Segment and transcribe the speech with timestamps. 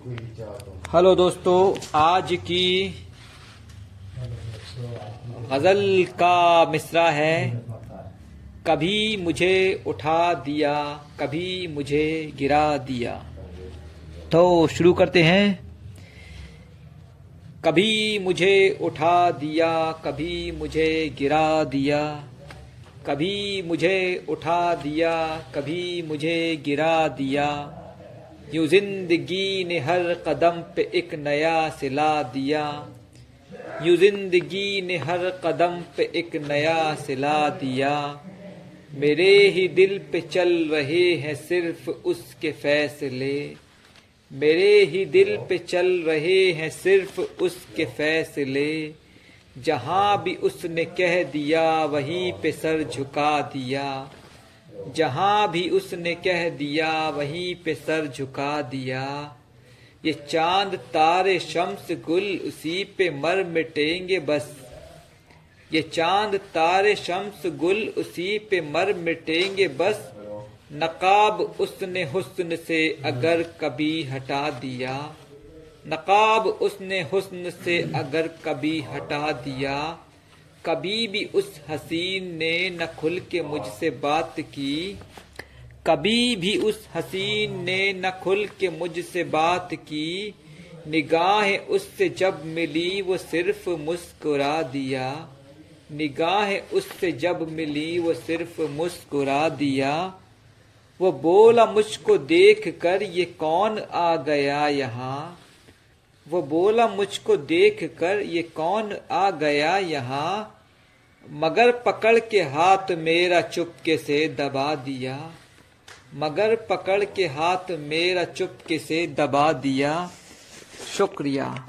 [0.00, 2.94] Hello दोस्तों, आज की
[5.50, 7.62] गज़ल का मिसरा है।
[8.66, 13.24] कभी मुझे उठा दिया, कभी मुझे गिरा दिया।
[14.32, 15.60] तो शुरू करते हैं।
[17.64, 22.24] कभी मुझे उठा दिया, कभी मुझे गिरा दिया।
[23.06, 27.76] कभी मुझे उठा दिया, कभी मुझे गिरा दिया।
[28.54, 32.64] यूँ ज़िंदगी ने हर कदम पे एक नया सिला दिया।
[33.82, 37.94] यूँ ज़िंदगी ने हर कदम पे एक नया सिला दिया।
[38.94, 43.34] मेरे ही दिल पे चल रहे हैं सिर्फ़ उसके फैसले।
[44.30, 48.70] मेरे ही दिल पे चल रहे हैं सिर्फ़ उसके फैसले।
[49.58, 54.10] जहाँ भी उसने कह दिया, वहीं पे सर झुका दिया।
[54.88, 59.36] जहाँ भी उसने कह दिया, वहीं पे सर झुका दिया।
[60.04, 64.56] ये चाँद, तारे, शम्स, गुल, उसी पे मर मिटेंगे बस।
[65.72, 70.12] ये चाँद, तारे, शम्स, गुल, उसी पे मर मिटेंगे बस।
[70.72, 75.16] नकाब उसने हुस्न से अगर कभी हटा दिया।
[75.86, 79.98] नकाब उसने हुस्न से अगर कभी हटा दिया।
[80.66, 84.98] कभी भी उस हसीन ने न खुल के मुझसे बात की।
[85.86, 90.34] कभी भी उस हसीन ने न खुल के मुझसे बात की।
[90.88, 95.28] निगाहें उससे जब मिली, वो सिर्फ़ मुस्कुरा दिया।
[95.92, 100.14] निगाहें उससे जब मिली, वो सिर्फ़ मुस्कुरा दिया।
[101.00, 105.39] वो बोला, मुझको देख कर ये कौन आ गया यहाँ?
[106.28, 110.64] वो बोला, मुझको देख कर ये कौन आ गया यहाँ?
[111.30, 115.30] मगर पकड़ के हाथ मेरा चुपके से दबा दिया।
[116.14, 120.10] मगर पकड़ के हाथ मेरा चुपके से दबा दिया।
[120.96, 121.68] शुक्रिया।